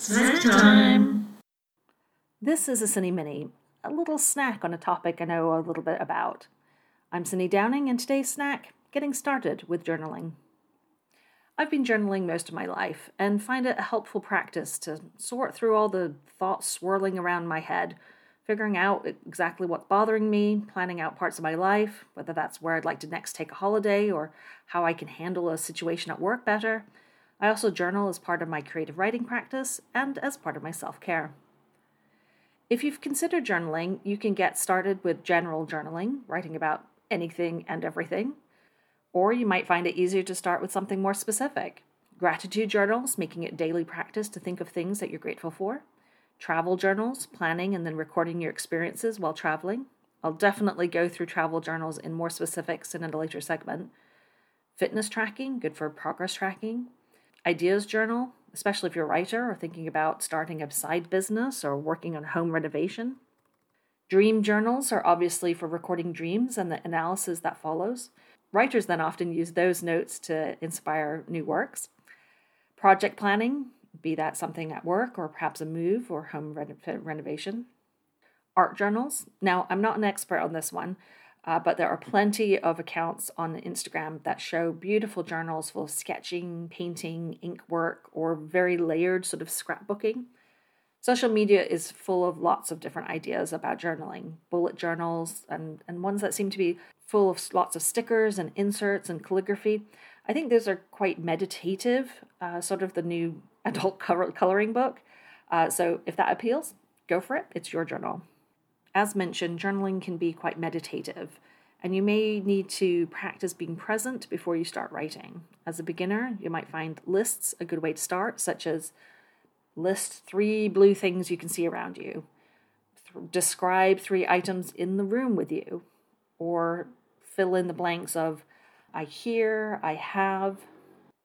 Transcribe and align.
Snack 0.00 0.42
time! 0.42 1.38
This 2.40 2.68
is 2.68 2.80
a 2.80 2.84
Sini-Mini, 2.84 3.48
a 3.82 3.90
little 3.90 4.16
snack 4.16 4.64
on 4.64 4.72
a 4.72 4.78
topic 4.78 5.16
I 5.20 5.24
know 5.24 5.52
a 5.52 5.58
little 5.58 5.82
bit 5.82 6.00
about. 6.00 6.46
I'm 7.10 7.24
Cindy 7.24 7.48
Downing, 7.48 7.88
and 7.88 7.98
today's 7.98 8.30
snack 8.30 8.74
getting 8.92 9.12
started 9.12 9.64
with 9.66 9.82
journaling. 9.82 10.34
I've 11.58 11.68
been 11.68 11.84
journaling 11.84 12.26
most 12.26 12.48
of 12.48 12.54
my 12.54 12.64
life 12.64 13.10
and 13.18 13.42
find 13.42 13.66
it 13.66 13.76
a 13.76 13.82
helpful 13.82 14.20
practice 14.20 14.78
to 14.80 15.00
sort 15.16 15.52
through 15.52 15.74
all 15.74 15.88
the 15.88 16.14
thoughts 16.38 16.68
swirling 16.68 17.18
around 17.18 17.48
my 17.48 17.58
head, 17.58 17.96
figuring 18.44 18.76
out 18.76 19.04
exactly 19.04 19.66
what's 19.66 19.84
bothering 19.84 20.30
me, 20.30 20.62
planning 20.72 21.00
out 21.00 21.18
parts 21.18 21.38
of 21.38 21.42
my 21.42 21.56
life, 21.56 22.04
whether 22.14 22.32
that's 22.32 22.62
where 22.62 22.76
I'd 22.76 22.84
like 22.84 23.00
to 23.00 23.08
next 23.08 23.34
take 23.34 23.50
a 23.50 23.56
holiday 23.56 24.12
or 24.12 24.32
how 24.66 24.84
I 24.84 24.92
can 24.92 25.08
handle 25.08 25.50
a 25.50 25.58
situation 25.58 26.12
at 26.12 26.20
work 26.20 26.44
better. 26.44 26.84
I 27.40 27.48
also 27.48 27.70
journal 27.70 28.08
as 28.08 28.18
part 28.18 28.42
of 28.42 28.48
my 28.48 28.60
creative 28.60 28.98
writing 28.98 29.24
practice 29.24 29.80
and 29.94 30.18
as 30.18 30.36
part 30.36 30.56
of 30.56 30.62
my 30.62 30.72
self 30.72 31.00
care. 31.00 31.32
If 32.68 32.84
you've 32.84 33.00
considered 33.00 33.46
journaling, 33.46 34.00
you 34.04 34.18
can 34.18 34.34
get 34.34 34.58
started 34.58 35.02
with 35.02 35.22
general 35.22 35.66
journaling, 35.66 36.20
writing 36.26 36.54
about 36.54 36.84
anything 37.10 37.64
and 37.68 37.84
everything. 37.84 38.34
Or 39.12 39.32
you 39.32 39.46
might 39.46 39.66
find 39.66 39.86
it 39.86 39.96
easier 39.96 40.22
to 40.24 40.34
start 40.34 40.60
with 40.60 40.72
something 40.72 41.00
more 41.00 41.14
specific. 41.14 41.82
Gratitude 42.18 42.68
journals, 42.68 43.16
making 43.16 43.44
it 43.44 43.56
daily 43.56 43.84
practice 43.84 44.28
to 44.30 44.40
think 44.40 44.60
of 44.60 44.68
things 44.68 45.00
that 45.00 45.08
you're 45.10 45.18
grateful 45.18 45.50
for. 45.50 45.82
Travel 46.38 46.76
journals, 46.76 47.26
planning 47.26 47.74
and 47.74 47.86
then 47.86 47.96
recording 47.96 48.40
your 48.40 48.50
experiences 48.50 49.18
while 49.18 49.32
traveling. 49.32 49.86
I'll 50.22 50.32
definitely 50.32 50.88
go 50.88 51.08
through 51.08 51.26
travel 51.26 51.60
journals 51.60 51.96
in 51.96 52.12
more 52.12 52.30
specifics 52.30 52.94
in 52.94 53.02
a 53.04 53.16
later 53.16 53.40
segment. 53.40 53.90
Fitness 54.76 55.08
tracking, 55.08 55.58
good 55.58 55.76
for 55.76 55.88
progress 55.88 56.34
tracking. 56.34 56.88
Ideas 57.48 57.86
journal, 57.86 58.34
especially 58.52 58.90
if 58.90 58.94
you're 58.94 59.06
a 59.06 59.08
writer 59.08 59.50
or 59.50 59.54
thinking 59.54 59.88
about 59.88 60.22
starting 60.22 60.62
a 60.62 60.70
side 60.70 61.08
business 61.08 61.64
or 61.64 61.78
working 61.78 62.14
on 62.14 62.24
home 62.24 62.50
renovation. 62.50 63.16
Dream 64.10 64.42
journals 64.42 64.92
are 64.92 65.06
obviously 65.06 65.54
for 65.54 65.66
recording 65.66 66.12
dreams 66.12 66.58
and 66.58 66.70
the 66.70 66.82
analysis 66.84 67.40
that 67.40 67.56
follows. 67.56 68.10
Writers 68.52 68.84
then 68.84 69.00
often 69.00 69.32
use 69.32 69.52
those 69.52 69.82
notes 69.82 70.18
to 70.18 70.62
inspire 70.62 71.24
new 71.26 71.42
works. 71.42 71.88
Project 72.76 73.16
planning, 73.16 73.68
be 74.02 74.14
that 74.14 74.36
something 74.36 74.70
at 74.70 74.84
work 74.84 75.18
or 75.18 75.26
perhaps 75.26 75.62
a 75.62 75.64
move 75.64 76.10
or 76.10 76.24
home 76.24 76.52
renovation. 76.52 77.64
Art 78.58 78.76
journals. 78.76 79.24
Now, 79.40 79.66
I'm 79.70 79.80
not 79.80 79.96
an 79.96 80.04
expert 80.04 80.40
on 80.40 80.52
this 80.52 80.70
one, 80.70 80.98
uh, 81.48 81.58
but 81.58 81.78
there 81.78 81.88
are 81.88 81.96
plenty 81.96 82.58
of 82.58 82.78
accounts 82.78 83.30
on 83.38 83.58
Instagram 83.62 84.22
that 84.22 84.38
show 84.38 84.70
beautiful 84.70 85.22
journals 85.22 85.70
full 85.70 85.84
of 85.84 85.90
sketching, 85.90 86.68
painting, 86.70 87.38
ink 87.40 87.62
work, 87.70 88.10
or 88.12 88.34
very 88.34 88.76
layered 88.76 89.24
sort 89.24 89.40
of 89.40 89.48
scrapbooking. 89.48 90.24
Social 91.00 91.30
media 91.30 91.64
is 91.64 91.90
full 91.90 92.28
of 92.28 92.36
lots 92.36 92.70
of 92.70 92.80
different 92.80 93.08
ideas 93.08 93.54
about 93.54 93.80
journaling, 93.80 94.34
bullet 94.50 94.76
journals, 94.76 95.46
and, 95.48 95.82
and 95.88 96.02
ones 96.02 96.20
that 96.20 96.34
seem 96.34 96.50
to 96.50 96.58
be 96.58 96.78
full 97.06 97.30
of 97.30 97.42
lots 97.54 97.74
of 97.74 97.80
stickers 97.80 98.38
and 98.38 98.52
inserts 98.54 99.08
and 99.08 99.24
calligraphy. 99.24 99.84
I 100.28 100.34
think 100.34 100.50
those 100.50 100.68
are 100.68 100.82
quite 100.90 101.18
meditative, 101.18 102.10
uh, 102.42 102.60
sort 102.60 102.82
of 102.82 102.92
the 102.92 103.00
new 103.00 103.40
adult 103.64 103.98
coloring 103.98 104.74
book. 104.74 105.00
Uh, 105.50 105.70
so 105.70 106.02
if 106.04 106.14
that 106.16 106.30
appeals, 106.30 106.74
go 107.08 107.22
for 107.22 107.36
it. 107.36 107.46
It's 107.54 107.72
your 107.72 107.86
journal. 107.86 108.20
As 108.94 109.14
mentioned, 109.14 109.60
journaling 109.60 110.00
can 110.00 110.16
be 110.16 110.32
quite 110.32 110.58
meditative, 110.58 111.38
and 111.82 111.94
you 111.94 112.02
may 112.02 112.40
need 112.40 112.68
to 112.70 113.06
practice 113.08 113.52
being 113.52 113.76
present 113.76 114.28
before 114.28 114.56
you 114.56 114.64
start 114.64 114.90
writing. 114.90 115.42
As 115.66 115.78
a 115.78 115.84
beginner, 115.84 116.36
you 116.40 116.50
might 116.50 116.68
find 116.68 117.00
lists 117.06 117.54
a 117.60 117.64
good 117.64 117.82
way 117.82 117.92
to 117.92 118.00
start, 118.00 118.40
such 118.40 118.66
as 118.66 118.92
list 119.76 120.24
three 120.26 120.68
blue 120.68 120.94
things 120.94 121.30
you 121.30 121.36
can 121.36 121.48
see 121.48 121.66
around 121.68 121.96
you, 121.96 122.24
Th- 123.12 123.30
describe 123.30 124.00
three 124.00 124.26
items 124.26 124.72
in 124.72 124.96
the 124.96 125.04
room 125.04 125.36
with 125.36 125.52
you, 125.52 125.82
or 126.38 126.88
fill 127.22 127.54
in 127.54 127.68
the 127.68 127.72
blanks 127.72 128.16
of 128.16 128.42
I 128.92 129.04
hear, 129.04 129.78
I 129.82 129.94
have. 129.94 130.58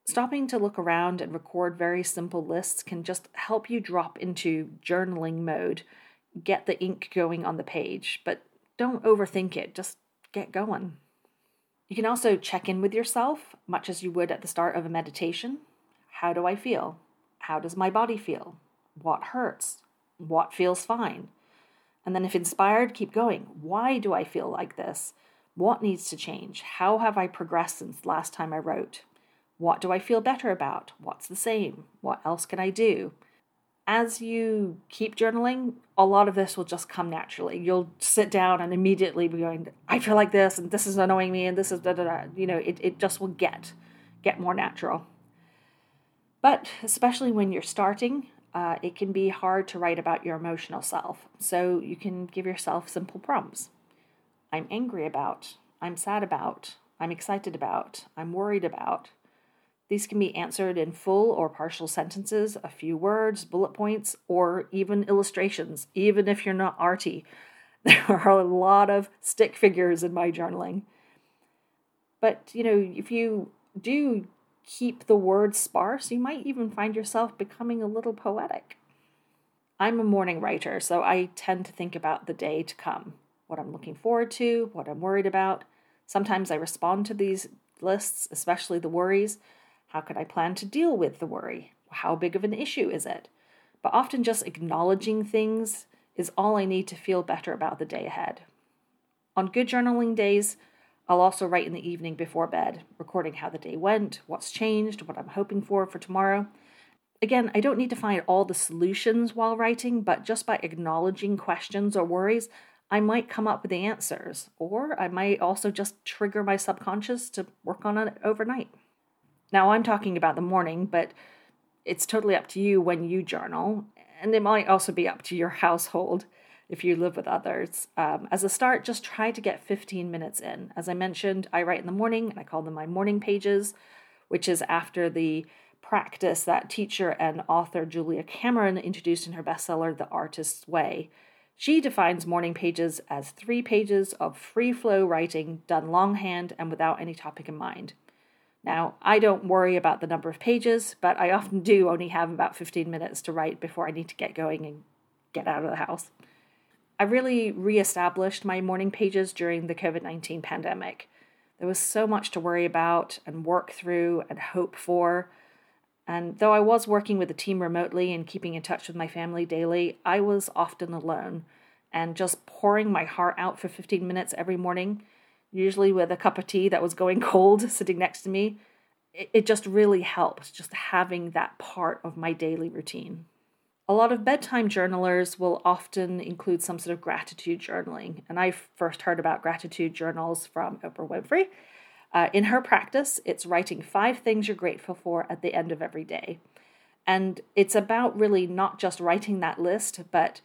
Stopping 0.05 0.47
to 0.47 0.57
look 0.57 0.77
around 0.77 1.21
and 1.21 1.33
record 1.33 1.77
very 1.77 2.03
simple 2.03 2.45
lists 2.45 2.83
can 2.83 3.03
just 3.03 3.29
help 3.33 3.69
you 3.69 3.79
drop 3.79 4.19
into 4.19 4.69
journaling 4.85 5.41
mode, 5.41 5.83
get 6.41 6.65
the 6.65 6.79
ink 6.79 7.09
going 7.13 7.45
on 7.45 7.57
the 7.57 7.63
page, 7.63 8.21
but 8.25 8.41
don't 8.77 9.03
overthink 9.03 9.55
it, 9.55 9.75
just 9.75 9.97
get 10.31 10.51
going. 10.51 10.97
You 11.89 11.95
can 11.95 12.05
also 12.05 12.37
check 12.37 12.67
in 12.67 12.81
with 12.81 12.93
yourself, 12.93 13.55
much 13.67 13.89
as 13.89 14.01
you 14.01 14.11
would 14.11 14.31
at 14.31 14.41
the 14.41 14.47
start 14.47 14.75
of 14.75 14.85
a 14.85 14.89
meditation. 14.89 15.59
How 16.21 16.33
do 16.33 16.47
I 16.47 16.55
feel? 16.55 16.97
How 17.39 17.59
does 17.59 17.77
my 17.77 17.89
body 17.89 18.17
feel? 18.17 18.55
What 19.01 19.25
hurts? 19.25 19.81
What 20.17 20.53
feels 20.53 20.85
fine? 20.85 21.27
And 22.05 22.15
then, 22.15 22.25
if 22.25 22.35
inspired, 22.35 22.93
keep 22.93 23.13
going. 23.13 23.47
Why 23.61 23.97
do 23.97 24.13
I 24.13 24.23
feel 24.23 24.49
like 24.49 24.75
this? 24.75 25.13
What 25.55 25.81
needs 25.81 26.09
to 26.09 26.17
change? 26.17 26.61
How 26.61 26.97
have 26.97 27.17
I 27.17 27.27
progressed 27.27 27.77
since 27.77 28.05
last 28.05 28.33
time 28.33 28.53
I 28.53 28.57
wrote? 28.57 29.03
What 29.57 29.79
do 29.79 29.91
I 29.91 29.99
feel 29.99 30.19
better 30.19 30.49
about? 30.51 30.91
What's 30.97 31.27
the 31.27 31.35
same? 31.35 31.85
What 32.01 32.21
else 32.25 32.45
can 32.45 32.59
I 32.59 32.69
do? 32.69 33.13
As 33.85 34.21
you 34.21 34.79
keep 34.89 35.15
journaling, 35.15 35.73
a 35.97 36.05
lot 36.05 36.29
of 36.29 36.35
this 36.35 36.55
will 36.55 36.63
just 36.63 36.87
come 36.87 37.09
naturally. 37.09 37.57
You'll 37.57 37.89
sit 37.99 38.31
down 38.31 38.61
and 38.61 38.73
immediately 38.73 39.27
be 39.27 39.39
going, 39.39 39.67
I 39.89 39.99
feel 39.99 40.15
like 40.15 40.31
this, 40.31 40.57
and 40.57 40.71
this 40.71 40.87
is 40.87 40.97
annoying 40.97 41.31
me, 41.31 41.45
and 41.45 41.57
this 41.57 41.71
is 41.71 41.81
da 41.81 41.93
da 41.93 42.05
da. 42.05 42.23
You 42.35 42.47
know, 42.47 42.57
it, 42.57 42.77
it 42.81 42.97
just 42.97 43.19
will 43.19 43.27
get 43.27 43.73
get 44.21 44.39
more 44.39 44.53
natural. 44.53 45.05
But 46.41 46.69
especially 46.81 47.31
when 47.31 47.51
you're 47.51 47.61
starting, 47.61 48.27
uh, 48.53 48.77
it 48.81 48.95
can 48.95 49.11
be 49.11 49.29
hard 49.29 49.67
to 49.69 49.79
write 49.79 49.99
about 49.99 50.25
your 50.25 50.35
emotional 50.35 50.81
self. 50.81 51.27
So 51.39 51.79
you 51.79 51.95
can 51.95 52.25
give 52.25 52.45
yourself 52.45 52.87
simple 52.87 53.19
prompts. 53.19 53.69
I'm 54.51 54.67
angry 54.69 55.05
about, 55.05 55.55
I'm 55.81 55.97
sad 55.97 56.23
about, 56.23 56.75
I'm 56.99 57.11
excited 57.11 57.55
about, 57.55 58.05
I'm 58.15 58.33
worried 58.33 58.63
about. 58.63 59.09
These 59.93 60.07
can 60.07 60.17
be 60.17 60.35
answered 60.35 60.79
in 60.79 60.91
full 60.91 61.29
or 61.29 61.49
partial 61.49 61.87
sentences, 61.87 62.57
a 62.63 62.67
few 62.67 62.97
words, 62.97 63.45
bullet 63.45 63.75
points, 63.75 64.15
or 64.27 64.67
even 64.71 65.03
illustrations, 65.03 65.85
even 65.93 66.27
if 66.27 66.47
you're 66.47 66.55
not 66.55 66.75
arty. 66.79 67.25
There 67.83 68.03
are 68.07 68.39
a 68.39 68.43
lot 68.43 68.89
of 68.89 69.11
stick 69.21 69.55
figures 69.55 70.03
in 70.03 70.11
my 70.11 70.31
journaling. 70.31 70.81
But, 72.19 72.49
you 72.53 72.63
know, 72.63 72.91
if 72.95 73.11
you 73.11 73.51
do 73.79 74.25
keep 74.65 75.05
the 75.05 75.15
words 75.15 75.59
sparse, 75.59 76.09
you 76.09 76.19
might 76.19 76.43
even 76.43 76.71
find 76.71 76.95
yourself 76.95 77.37
becoming 77.37 77.83
a 77.83 77.85
little 77.85 78.13
poetic. 78.13 78.79
I'm 79.79 79.99
a 79.99 80.03
morning 80.03 80.41
writer, 80.41 80.79
so 80.79 81.03
I 81.03 81.29
tend 81.35 81.67
to 81.67 81.71
think 81.71 81.95
about 81.95 82.25
the 82.25 82.33
day 82.33 82.63
to 82.63 82.73
come 82.73 83.13
what 83.45 83.59
I'm 83.59 83.71
looking 83.71 83.93
forward 83.93 84.31
to, 84.31 84.71
what 84.73 84.87
I'm 84.87 85.01
worried 85.01 85.27
about. 85.27 85.65
Sometimes 86.07 86.49
I 86.49 86.55
respond 86.55 87.05
to 87.05 87.13
these 87.13 87.47
lists, 87.79 88.27
especially 88.31 88.79
the 88.79 88.89
worries. 88.89 89.37
How 89.93 90.01
could 90.01 90.17
I 90.17 90.23
plan 90.23 90.55
to 90.55 90.65
deal 90.65 90.97
with 90.97 91.19
the 91.19 91.27
worry? 91.27 91.73
How 91.91 92.15
big 92.15 92.35
of 92.35 92.43
an 92.43 92.51
issue 92.51 92.89
is 92.89 93.05
it? 93.05 93.27
But 93.83 93.93
often 93.93 94.23
just 94.23 94.47
acknowledging 94.47 95.23
things 95.23 95.85
is 96.15 96.31
all 96.35 96.57
I 96.57 96.65
need 96.65 96.87
to 96.87 96.95
feel 96.95 97.21
better 97.21 97.53
about 97.53 97.77
the 97.77 97.85
day 97.85 98.07
ahead. 98.07 98.41
On 99.37 99.45
good 99.45 99.67
journaling 99.67 100.15
days, 100.15 100.57
I'll 101.07 101.21
also 101.21 101.45
write 101.45 101.67
in 101.67 101.73
the 101.73 101.87
evening 101.87 102.15
before 102.15 102.47
bed, 102.47 102.81
recording 102.97 103.35
how 103.35 103.49
the 103.49 103.59
day 103.59 103.77
went, 103.77 104.21
what's 104.25 104.49
changed, 104.49 105.03
what 105.03 105.15
I'm 105.15 105.27
hoping 105.27 105.61
for 105.61 105.85
for 105.85 105.99
tomorrow. 105.99 106.47
Again, 107.21 107.51
I 107.53 107.59
don't 107.59 107.77
need 107.77 107.91
to 107.91 107.95
find 107.95 108.23
all 108.25 108.45
the 108.45 108.55
solutions 108.55 109.35
while 109.35 109.55
writing, 109.55 110.01
but 110.01 110.25
just 110.25 110.47
by 110.47 110.59
acknowledging 110.63 111.37
questions 111.37 111.95
or 111.95 112.03
worries, 112.03 112.49
I 112.89 112.99
might 112.99 113.29
come 113.29 113.47
up 113.47 113.61
with 113.61 113.69
the 113.69 113.85
answers, 113.85 114.49
or 114.57 114.99
I 114.99 115.07
might 115.07 115.39
also 115.39 115.69
just 115.69 116.03
trigger 116.03 116.43
my 116.43 116.57
subconscious 116.57 117.29
to 117.31 117.45
work 117.63 117.85
on 117.85 117.99
it 117.99 118.17
overnight. 118.23 118.69
Now, 119.53 119.69
I'm 119.69 119.83
talking 119.83 120.17
about 120.17 120.33
the 120.33 120.41
morning, 120.41 120.87
but 120.87 121.11
it's 121.85 122.07
totally 122.07 122.35
up 122.35 122.47
to 122.47 122.59
you 122.59 122.81
when 122.81 123.07
you 123.07 123.21
journal, 123.21 123.85
and 124.19 124.33
it 124.33 124.41
might 124.41 124.67
also 124.67 124.91
be 124.91 125.07
up 125.07 125.21
to 125.23 125.35
your 125.35 125.49
household 125.49 126.25
if 126.69 126.83
you 126.83 126.95
live 126.95 127.15
with 127.15 127.27
others. 127.27 127.87
Um, 127.95 128.27
as 128.31 128.43
a 128.43 128.49
start, 128.49 128.83
just 128.83 129.03
try 129.03 129.29
to 129.29 129.39
get 129.39 129.63
15 129.63 130.09
minutes 130.09 130.39
in. 130.39 130.73
As 130.75 130.89
I 130.89 130.95
mentioned, 130.95 131.47
I 131.53 131.61
write 131.61 131.81
in 131.81 131.85
the 131.85 131.91
morning, 131.91 132.31
and 132.31 132.39
I 132.39 132.43
call 132.43 132.63
them 132.63 132.73
my 132.73 132.87
morning 132.87 133.19
pages, 133.19 133.75
which 134.27 134.49
is 134.49 134.63
after 134.63 135.07
the 135.07 135.45
practice 135.83 136.43
that 136.45 136.71
teacher 136.71 137.11
and 137.19 137.43
author 137.47 137.85
Julia 137.85 138.23
Cameron 138.23 138.79
introduced 138.79 139.27
in 139.27 139.33
her 139.33 139.43
bestseller, 139.43 139.95
The 139.95 140.07
Artist's 140.07 140.67
Way. 140.67 141.11
She 141.55 141.79
defines 141.79 142.25
morning 142.25 142.55
pages 142.55 143.01
as 143.07 143.29
three 143.29 143.61
pages 143.61 144.13
of 144.13 144.35
free 144.35 144.73
flow 144.73 145.05
writing 145.05 145.61
done 145.67 145.89
longhand 145.89 146.55
and 146.57 146.71
without 146.71 146.99
any 146.99 147.13
topic 147.13 147.47
in 147.47 147.55
mind. 147.55 147.93
Now, 148.63 148.95
I 149.01 149.19
don't 149.19 149.45
worry 149.45 149.75
about 149.75 149.99
the 149.99 150.07
number 150.07 150.29
of 150.29 150.39
pages, 150.39 150.95
but 151.01 151.19
I 151.19 151.31
often 151.31 151.59
do 151.59 151.89
only 151.89 152.07
have 152.09 152.31
about 152.31 152.55
15 152.55 152.89
minutes 152.89 153.21
to 153.23 153.33
write 153.33 153.59
before 153.59 153.87
I 153.87 153.91
need 153.91 154.07
to 154.09 154.15
get 154.15 154.35
going 154.35 154.65
and 154.65 154.83
get 155.33 155.47
out 155.47 155.65
of 155.65 155.69
the 155.69 155.75
house. 155.77 156.11
I 156.99 157.03
really 157.03 157.51
reestablished 157.51 158.45
my 158.45 158.61
morning 158.61 158.91
pages 158.91 159.33
during 159.33 159.67
the 159.67 159.75
COVID 159.75 160.03
19 160.03 160.41
pandemic. 160.41 161.09
There 161.59 161.67
was 161.67 161.79
so 161.79 162.07
much 162.07 162.31
to 162.31 162.39
worry 162.39 162.65
about 162.65 163.19
and 163.25 163.45
work 163.45 163.71
through 163.71 164.23
and 164.29 164.39
hope 164.39 164.75
for. 164.75 165.29
And 166.07 166.39
though 166.39 166.53
I 166.53 166.59
was 166.59 166.87
working 166.87 167.17
with 167.17 167.31
a 167.31 167.33
team 167.33 167.61
remotely 167.61 168.13
and 168.13 168.27
keeping 168.27 168.53
in 168.53 168.61
touch 168.61 168.87
with 168.87 168.95
my 168.95 169.07
family 169.07 169.45
daily, 169.45 169.99
I 170.05 170.19
was 170.19 170.49
often 170.55 170.93
alone 170.93 171.45
and 171.91 172.15
just 172.15 172.45
pouring 172.45 172.91
my 172.91 173.05
heart 173.05 173.35
out 173.37 173.59
for 173.59 173.67
15 173.67 174.05
minutes 174.05 174.33
every 174.37 174.57
morning, 174.57 175.03
usually 175.53 175.91
with 175.91 176.11
a 176.11 176.17
cup 176.17 176.37
of 176.37 176.47
tea 176.47 176.69
that 176.69 176.81
was 176.81 176.93
going 176.93 177.21
cold 177.33 177.69
sitting 177.69 177.97
next 177.97 178.23
to 178.23 178.29
me. 178.29 178.57
It, 179.13 179.29
it 179.33 179.45
just 179.45 179.65
really 179.65 180.01
helped, 180.01 180.53
just 180.53 180.73
having 180.73 181.31
that 181.31 181.57
part 181.57 182.01
of 182.03 182.17
my 182.17 182.33
daily 182.33 182.69
routine. 182.69 183.25
A 183.87 183.93
lot 183.93 184.13
of 184.13 184.23
bedtime 184.23 184.69
journalers 184.69 185.37
will 185.37 185.61
often 185.65 186.21
include 186.21 186.63
some 186.63 186.79
sort 186.79 186.93
of 186.93 187.01
gratitude 187.01 187.59
journaling. 187.59 188.21
And 188.29 188.39
I 188.39 188.51
first 188.51 189.01
heard 189.01 189.19
about 189.19 189.41
gratitude 189.41 189.93
journals 189.93 190.47
from 190.47 190.77
Oprah 190.77 191.07
Winfrey. 191.09 191.47
Uh, 192.13 192.29
in 192.31 192.45
her 192.45 192.61
practice, 192.61 193.19
it's 193.25 193.45
writing 193.45 193.81
five 193.81 194.19
things 194.19 194.47
you're 194.47 194.55
grateful 194.55 194.95
for 194.95 195.25
at 195.29 195.41
the 195.41 195.53
end 195.53 195.71
of 195.71 195.81
every 195.81 196.05
day. 196.05 196.39
And 197.05 197.41
it's 197.55 197.75
about 197.75 198.17
really 198.17 198.47
not 198.47 198.79
just 198.79 198.99
writing 199.01 199.41
that 199.41 199.59
list, 199.59 200.01
but 200.11 200.39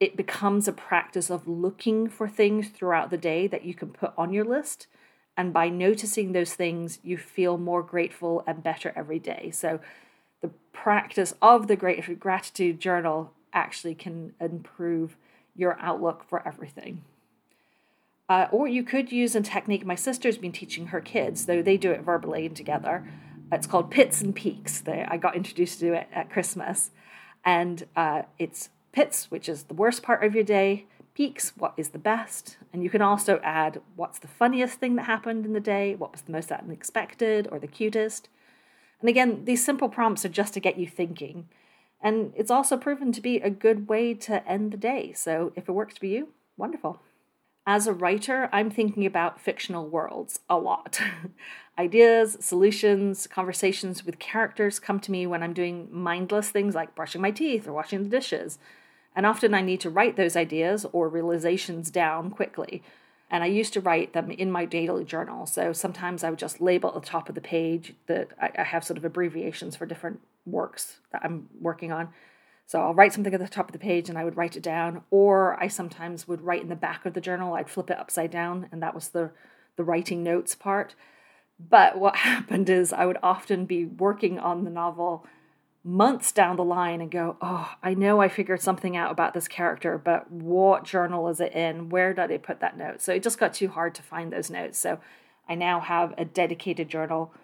it 0.00 0.16
becomes 0.16 0.66
a 0.66 0.72
practice 0.72 1.30
of 1.30 1.46
looking 1.46 2.08
for 2.08 2.26
things 2.26 2.70
throughout 2.70 3.10
the 3.10 3.18
day 3.18 3.46
that 3.46 3.64
you 3.64 3.74
can 3.74 3.90
put 3.90 4.14
on 4.16 4.32
your 4.32 4.46
list. 4.46 4.86
And 5.36 5.52
by 5.52 5.68
noticing 5.68 6.32
those 6.32 6.54
things, 6.54 6.98
you 7.04 7.18
feel 7.18 7.58
more 7.58 7.82
grateful 7.82 8.42
and 8.46 8.62
better 8.62 8.92
every 8.96 9.18
day. 9.18 9.50
So, 9.52 9.80
the 10.40 10.50
practice 10.72 11.34
of 11.42 11.68
the 11.68 11.76
gratitude 11.76 12.80
journal 12.80 13.32
actually 13.52 13.94
can 13.94 14.32
improve 14.40 15.16
your 15.54 15.76
outlook 15.80 16.24
for 16.26 16.46
everything. 16.48 17.02
Uh, 18.30 18.46
or 18.50 18.66
you 18.66 18.82
could 18.82 19.12
use 19.12 19.34
a 19.34 19.40
technique 19.42 19.84
my 19.84 19.94
sister's 19.94 20.38
been 20.38 20.52
teaching 20.52 20.86
her 20.86 21.00
kids, 21.00 21.44
though 21.44 21.60
they 21.60 21.76
do 21.76 21.90
it 21.90 22.00
verbally 22.00 22.46
and 22.46 22.56
together. 22.56 23.06
It's 23.52 23.66
called 23.66 23.90
Pits 23.90 24.22
and 24.22 24.34
Peaks. 24.34 24.80
They, 24.80 25.04
I 25.06 25.18
got 25.18 25.36
introduced 25.36 25.80
to 25.80 25.92
it 25.92 26.06
at 26.12 26.30
Christmas. 26.30 26.90
And 27.44 27.86
uh, 27.96 28.22
it's 28.38 28.70
pits, 28.92 29.30
which 29.30 29.48
is 29.48 29.64
the 29.64 29.74
worst 29.74 30.02
part 30.02 30.24
of 30.24 30.34
your 30.34 30.44
day, 30.44 30.86
peaks, 31.14 31.52
what 31.56 31.74
is 31.76 31.90
the 31.90 31.98
best, 31.98 32.56
and 32.72 32.82
you 32.82 32.90
can 32.90 33.02
also 33.02 33.40
add 33.42 33.80
what's 33.96 34.18
the 34.18 34.28
funniest 34.28 34.78
thing 34.78 34.96
that 34.96 35.04
happened 35.04 35.44
in 35.44 35.52
the 35.52 35.60
day, 35.60 35.94
what 35.94 36.12
was 36.12 36.22
the 36.22 36.32
most 36.32 36.50
unexpected 36.50 37.48
or 37.50 37.58
the 37.58 37.66
cutest. 37.66 38.28
And 39.00 39.08
again, 39.08 39.44
these 39.44 39.64
simple 39.64 39.88
prompts 39.88 40.24
are 40.24 40.30
just 40.30 40.54
to 40.54 40.60
get 40.60 40.78
you 40.78 40.86
thinking. 40.86 41.48
And 42.02 42.32
it's 42.36 42.50
also 42.50 42.76
proven 42.76 43.12
to 43.12 43.20
be 43.20 43.36
a 43.36 43.50
good 43.50 43.88
way 43.88 44.14
to 44.14 44.46
end 44.48 44.72
the 44.72 44.76
day. 44.76 45.12
So 45.12 45.52
if 45.56 45.68
it 45.68 45.72
works 45.72 45.98
for 45.98 46.06
you, 46.06 46.28
wonderful. 46.56 47.00
As 47.66 47.86
a 47.86 47.92
writer, 47.92 48.48
I'm 48.52 48.70
thinking 48.70 49.04
about 49.04 49.40
fictional 49.40 49.86
worlds 49.86 50.40
a 50.48 50.58
lot. 50.58 51.00
Ideas, 51.78 52.36
solutions, 52.40 53.26
conversations 53.26 54.04
with 54.04 54.18
characters 54.18 54.78
come 54.78 55.00
to 55.00 55.12
me 55.12 55.26
when 55.26 55.42
I'm 55.42 55.52
doing 55.52 55.88
mindless 55.90 56.50
things 56.50 56.74
like 56.74 56.94
brushing 56.94 57.20
my 57.20 57.30
teeth 57.30 57.66
or 57.66 57.72
washing 57.72 58.02
the 58.02 58.08
dishes. 58.08 58.58
And 59.14 59.26
often 59.26 59.54
I 59.54 59.60
need 59.60 59.80
to 59.80 59.90
write 59.90 60.16
those 60.16 60.36
ideas 60.36 60.86
or 60.92 61.08
realizations 61.08 61.90
down 61.90 62.30
quickly. 62.30 62.82
And 63.30 63.44
I 63.44 63.46
used 63.46 63.72
to 63.74 63.80
write 63.80 64.12
them 64.12 64.30
in 64.30 64.50
my 64.50 64.64
daily 64.64 65.04
journal. 65.04 65.46
So 65.46 65.72
sometimes 65.72 66.24
I 66.24 66.30
would 66.30 66.38
just 66.38 66.60
label 66.60 66.88
at 66.88 67.02
the 67.02 67.08
top 67.08 67.28
of 67.28 67.34
the 67.34 67.40
page 67.40 67.94
that 68.06 68.28
I, 68.40 68.62
have 68.62 68.84
sort 68.84 68.98
of 68.98 69.04
abbreviations 69.04 69.76
for 69.76 69.86
different 69.86 70.20
works 70.46 70.98
that 71.12 71.22
I'm 71.24 71.48
working 71.60 71.92
on. 71.92 72.08
So 72.70 72.80
I'll 72.80 72.94
write 72.94 73.12
something 73.12 73.34
at 73.34 73.40
the 73.40 73.48
top 73.48 73.66
of 73.66 73.72
the 73.72 73.80
page 73.80 74.08
and 74.08 74.16
I 74.16 74.22
would 74.22 74.36
write 74.36 74.54
it 74.54 74.62
down. 74.62 75.02
Or 75.10 75.60
I 75.60 75.66
sometimes 75.66 76.28
would 76.28 76.42
write 76.42 76.62
in 76.62 76.68
the 76.68 76.76
back 76.76 77.04
of 77.04 77.14
the 77.14 77.20
journal. 77.20 77.54
I'd 77.54 77.68
flip 77.68 77.90
it 77.90 77.98
upside 77.98 78.30
down, 78.30 78.68
and 78.70 78.80
that 78.80 78.94
was 78.94 79.08
the 79.08 79.32
the 79.74 79.82
writing 79.82 80.22
notes 80.22 80.54
part. 80.54 80.94
But 81.58 81.98
what 81.98 82.14
happened 82.30 82.70
is 82.70 82.92
I 82.92 83.06
would 83.06 83.18
often 83.24 83.64
be 83.66 83.86
working 83.86 84.38
on 84.38 84.62
the 84.62 84.70
novel 84.70 85.26
months 85.82 86.30
down 86.30 86.54
the 86.54 86.62
line 86.62 87.00
and 87.00 87.10
go, 87.10 87.36
oh, 87.42 87.74
I 87.82 87.94
know 87.94 88.20
I 88.20 88.28
figured 88.28 88.60
something 88.60 88.96
out 88.96 89.10
about 89.10 89.34
this 89.34 89.48
character, 89.48 89.98
but 89.98 90.30
what 90.30 90.84
journal 90.84 91.26
is 91.26 91.40
it 91.40 91.52
in? 91.52 91.88
Where 91.88 92.14
did 92.14 92.30
I 92.30 92.36
put 92.36 92.60
that 92.60 92.78
note? 92.78 93.00
So 93.00 93.12
it 93.12 93.24
just 93.24 93.40
got 93.40 93.52
too 93.52 93.70
hard 93.70 93.96
to 93.96 94.02
find 94.02 94.32
those 94.32 94.48
notes. 94.48 94.78
So 94.78 95.00
I 95.48 95.56
now 95.56 95.80
have 95.80 96.14
a 96.16 96.24
dedicated 96.24 96.88
journal 96.88 97.34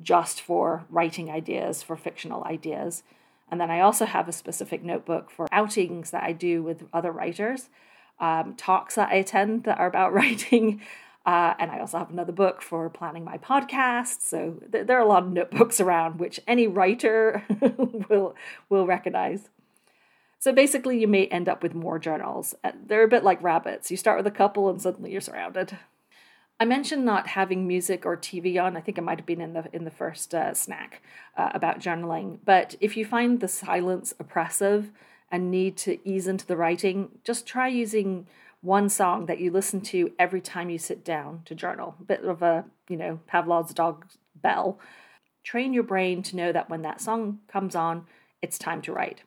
just 0.00 0.40
for 0.40 0.84
writing 0.90 1.28
ideas, 1.28 1.82
for 1.82 1.96
fictional 1.96 2.44
ideas. 2.44 3.02
And 3.50 3.60
then 3.60 3.70
I 3.70 3.80
also 3.80 4.06
have 4.06 4.28
a 4.28 4.32
specific 4.32 4.82
notebook 4.82 5.30
for 5.30 5.46
outings 5.52 6.10
that 6.10 6.24
I 6.24 6.32
do 6.32 6.62
with 6.62 6.84
other 6.92 7.12
writers, 7.12 7.68
um, 8.18 8.54
talks 8.56 8.96
that 8.96 9.10
I 9.10 9.14
attend 9.16 9.64
that 9.64 9.78
are 9.78 9.86
about 9.86 10.12
writing, 10.18 10.80
uh, 11.24 11.54
and 11.58 11.72
I 11.72 11.80
also 11.80 11.98
have 11.98 12.10
another 12.10 12.32
book 12.32 12.62
for 12.62 12.88
planning 12.88 13.24
my 13.24 13.36
podcast. 13.36 14.22
So 14.22 14.60
th- 14.70 14.86
there 14.86 14.96
are 14.96 15.02
a 15.02 15.08
lot 15.08 15.24
of 15.24 15.32
notebooks 15.32 15.80
around, 15.80 16.20
which 16.20 16.40
any 16.46 16.68
writer 16.68 17.44
will 18.08 18.36
will 18.68 18.86
recognize. 18.86 19.48
So 20.38 20.52
basically, 20.52 21.00
you 21.00 21.08
may 21.08 21.26
end 21.26 21.48
up 21.48 21.62
with 21.62 21.74
more 21.74 21.98
journals. 21.98 22.54
Uh, 22.62 22.72
they're 22.86 23.02
a 23.02 23.08
bit 23.08 23.24
like 23.24 23.42
rabbits. 23.42 23.90
You 23.90 23.96
start 23.96 24.18
with 24.18 24.26
a 24.28 24.36
couple, 24.36 24.68
and 24.68 24.80
suddenly 24.80 25.10
you're 25.10 25.20
surrounded. 25.20 25.76
I 26.58 26.64
mentioned 26.64 27.04
not 27.04 27.28
having 27.28 27.66
music 27.66 28.06
or 28.06 28.16
TV 28.16 28.62
on. 28.62 28.76
I 28.76 28.80
think 28.80 28.96
it 28.96 29.04
might 29.04 29.18
have 29.18 29.26
been 29.26 29.42
in 29.42 29.52
the 29.52 29.68
in 29.72 29.84
the 29.84 29.90
first 29.90 30.34
uh, 30.34 30.54
snack 30.54 31.02
uh, 31.36 31.50
about 31.52 31.80
journaling. 31.80 32.38
But 32.44 32.76
if 32.80 32.96
you 32.96 33.04
find 33.04 33.40
the 33.40 33.48
silence 33.48 34.14
oppressive 34.18 34.90
and 35.30 35.50
need 35.50 35.76
to 35.78 35.98
ease 36.08 36.26
into 36.26 36.46
the 36.46 36.56
writing, 36.56 37.10
just 37.24 37.46
try 37.46 37.68
using 37.68 38.26
one 38.62 38.88
song 38.88 39.26
that 39.26 39.38
you 39.38 39.50
listen 39.50 39.80
to 39.80 40.12
every 40.18 40.40
time 40.40 40.70
you 40.70 40.78
sit 40.78 41.04
down 41.04 41.42
to 41.44 41.54
journal. 41.54 41.94
A 42.00 42.04
bit 42.04 42.24
of 42.24 42.42
a, 42.42 42.64
you 42.88 42.96
know, 42.96 43.20
Pavlov's 43.26 43.74
dog 43.74 44.06
bell. 44.34 44.78
Train 45.44 45.72
your 45.72 45.82
brain 45.82 46.22
to 46.22 46.36
know 46.36 46.52
that 46.52 46.70
when 46.70 46.82
that 46.82 47.00
song 47.00 47.40
comes 47.48 47.76
on, 47.76 48.06
it's 48.40 48.58
time 48.58 48.80
to 48.82 48.92
write. 48.92 49.22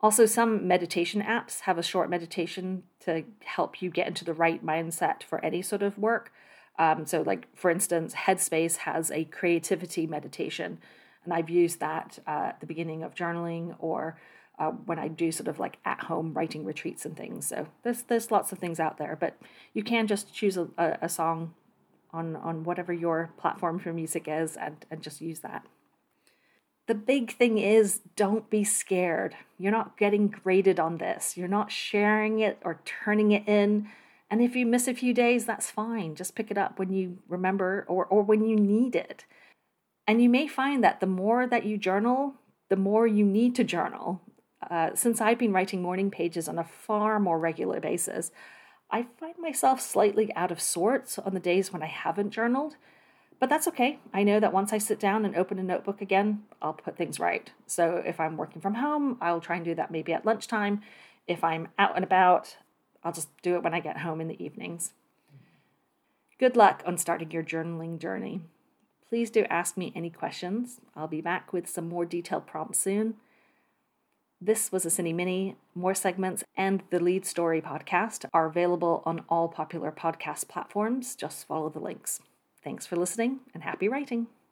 Also, 0.00 0.26
some 0.26 0.66
meditation 0.66 1.22
apps 1.22 1.60
have 1.60 1.78
a 1.78 1.82
short 1.82 2.10
meditation 2.10 2.82
to 3.00 3.24
help 3.44 3.80
you 3.80 3.88
get 3.88 4.08
into 4.08 4.24
the 4.24 4.34
right 4.34 4.64
mindset 4.64 5.22
for 5.22 5.42
any 5.44 5.62
sort 5.62 5.82
of 5.82 5.96
work. 5.96 6.32
Um, 6.78 7.06
so, 7.06 7.22
like 7.22 7.48
for 7.56 7.70
instance, 7.70 8.14
Headspace 8.14 8.78
has 8.78 9.10
a 9.10 9.24
creativity 9.24 10.06
meditation, 10.06 10.78
and 11.24 11.32
I've 11.32 11.50
used 11.50 11.80
that 11.80 12.18
uh, 12.26 12.50
at 12.50 12.60
the 12.60 12.66
beginning 12.66 13.02
of 13.02 13.14
journaling 13.14 13.74
or 13.78 14.18
uh, 14.58 14.70
when 14.70 14.98
I 14.98 15.08
do 15.08 15.30
sort 15.32 15.48
of 15.48 15.58
like 15.58 15.78
at 15.84 16.00
home 16.00 16.32
writing 16.32 16.64
retreats 16.64 17.04
and 17.04 17.16
things. 17.16 17.46
So 17.46 17.68
there's 17.82 18.02
there's 18.02 18.30
lots 18.30 18.52
of 18.52 18.58
things 18.58 18.80
out 18.80 18.98
there, 18.98 19.16
but 19.18 19.36
you 19.74 19.82
can 19.82 20.06
just 20.06 20.34
choose 20.34 20.56
a, 20.56 20.68
a, 20.78 20.98
a 21.02 21.08
song 21.08 21.54
on 22.12 22.36
on 22.36 22.64
whatever 22.64 22.92
your 22.92 23.30
platform 23.38 23.78
for 23.78 23.92
music 23.92 24.24
is 24.26 24.56
and 24.56 24.84
and 24.90 25.02
just 25.02 25.20
use 25.20 25.40
that. 25.40 25.66
The 26.86 26.94
big 26.94 27.32
thing 27.32 27.58
is 27.58 28.00
don't 28.14 28.48
be 28.48 28.62
scared. 28.62 29.34
You're 29.58 29.72
not 29.72 29.98
getting 29.98 30.28
graded 30.28 30.78
on 30.78 30.98
this. 30.98 31.36
You're 31.36 31.48
not 31.48 31.72
sharing 31.72 32.38
it 32.38 32.58
or 32.64 32.80
turning 32.84 33.32
it 33.32 33.46
in. 33.48 33.88
And 34.30 34.42
if 34.42 34.56
you 34.56 34.66
miss 34.66 34.88
a 34.88 34.94
few 34.94 35.14
days, 35.14 35.44
that's 35.44 35.70
fine. 35.70 36.14
Just 36.14 36.34
pick 36.34 36.50
it 36.50 36.58
up 36.58 36.78
when 36.78 36.92
you 36.92 37.18
remember 37.28 37.84
or, 37.88 38.04
or 38.06 38.22
when 38.22 38.44
you 38.44 38.56
need 38.56 38.96
it. 38.96 39.24
And 40.06 40.22
you 40.22 40.28
may 40.28 40.46
find 40.46 40.82
that 40.82 41.00
the 41.00 41.06
more 41.06 41.46
that 41.46 41.64
you 41.64 41.78
journal, 41.78 42.34
the 42.68 42.76
more 42.76 43.06
you 43.06 43.24
need 43.24 43.54
to 43.56 43.64
journal. 43.64 44.20
Uh, 44.68 44.90
since 44.94 45.20
I've 45.20 45.38
been 45.38 45.52
writing 45.52 45.82
morning 45.82 46.10
pages 46.10 46.48
on 46.48 46.58
a 46.58 46.64
far 46.64 47.20
more 47.20 47.38
regular 47.38 47.80
basis, 47.80 48.32
I 48.90 49.06
find 49.18 49.34
myself 49.38 49.80
slightly 49.80 50.34
out 50.34 50.50
of 50.50 50.60
sorts 50.60 51.18
on 51.18 51.34
the 51.34 51.40
days 51.40 51.72
when 51.72 51.82
I 51.82 51.86
haven't 51.86 52.30
journaled. 52.30 52.76
But 53.38 53.50
that's 53.50 53.68
okay. 53.68 53.98
I 54.14 54.22
know 54.22 54.40
that 54.40 54.52
once 54.52 54.72
I 54.72 54.78
sit 54.78 54.98
down 54.98 55.24
and 55.24 55.36
open 55.36 55.58
a 55.58 55.62
notebook 55.62 56.00
again, 56.00 56.44
I'll 56.62 56.72
put 56.72 56.96
things 56.96 57.20
right. 57.20 57.50
So 57.66 58.02
if 58.04 58.18
I'm 58.18 58.36
working 58.36 58.62
from 58.62 58.74
home, 58.74 59.18
I'll 59.20 59.40
try 59.40 59.56
and 59.56 59.64
do 59.64 59.74
that 59.74 59.90
maybe 59.90 60.12
at 60.12 60.24
lunchtime. 60.24 60.80
If 61.26 61.44
I'm 61.44 61.68
out 61.78 61.96
and 61.96 62.04
about, 62.04 62.56
I'll 63.04 63.12
just 63.12 63.28
do 63.42 63.54
it 63.54 63.62
when 63.62 63.74
I 63.74 63.80
get 63.80 63.98
home 63.98 64.20
in 64.20 64.28
the 64.28 64.42
evenings. 64.42 64.92
Good 66.38 66.56
luck 66.56 66.82
on 66.84 66.98
starting 66.98 67.30
your 67.30 67.42
journaling 67.42 67.98
journey. 67.98 68.40
Please 69.08 69.30
do 69.30 69.44
ask 69.44 69.76
me 69.76 69.92
any 69.94 70.10
questions. 70.10 70.80
I'll 70.94 71.06
be 71.08 71.20
back 71.20 71.52
with 71.52 71.68
some 71.68 71.88
more 71.88 72.04
detailed 72.04 72.46
prompts 72.46 72.78
soon. 72.78 73.14
This 74.40 74.70
was 74.70 74.84
a 74.84 74.88
Sini-Mini. 74.88 75.56
More 75.74 75.94
segments 75.94 76.44
and 76.56 76.82
the 76.90 77.00
lead 77.00 77.24
story 77.24 77.62
podcast 77.62 78.26
are 78.34 78.46
available 78.46 79.02
on 79.06 79.24
all 79.28 79.48
popular 79.48 79.90
podcast 79.90 80.48
platforms. 80.48 81.14
Just 81.14 81.46
follow 81.46 81.70
the 81.70 81.80
links. 81.80 82.20
Thanks 82.62 82.84
for 82.84 82.96
listening 82.96 83.40
and 83.54 83.62
happy 83.62 83.88
writing. 83.88 84.26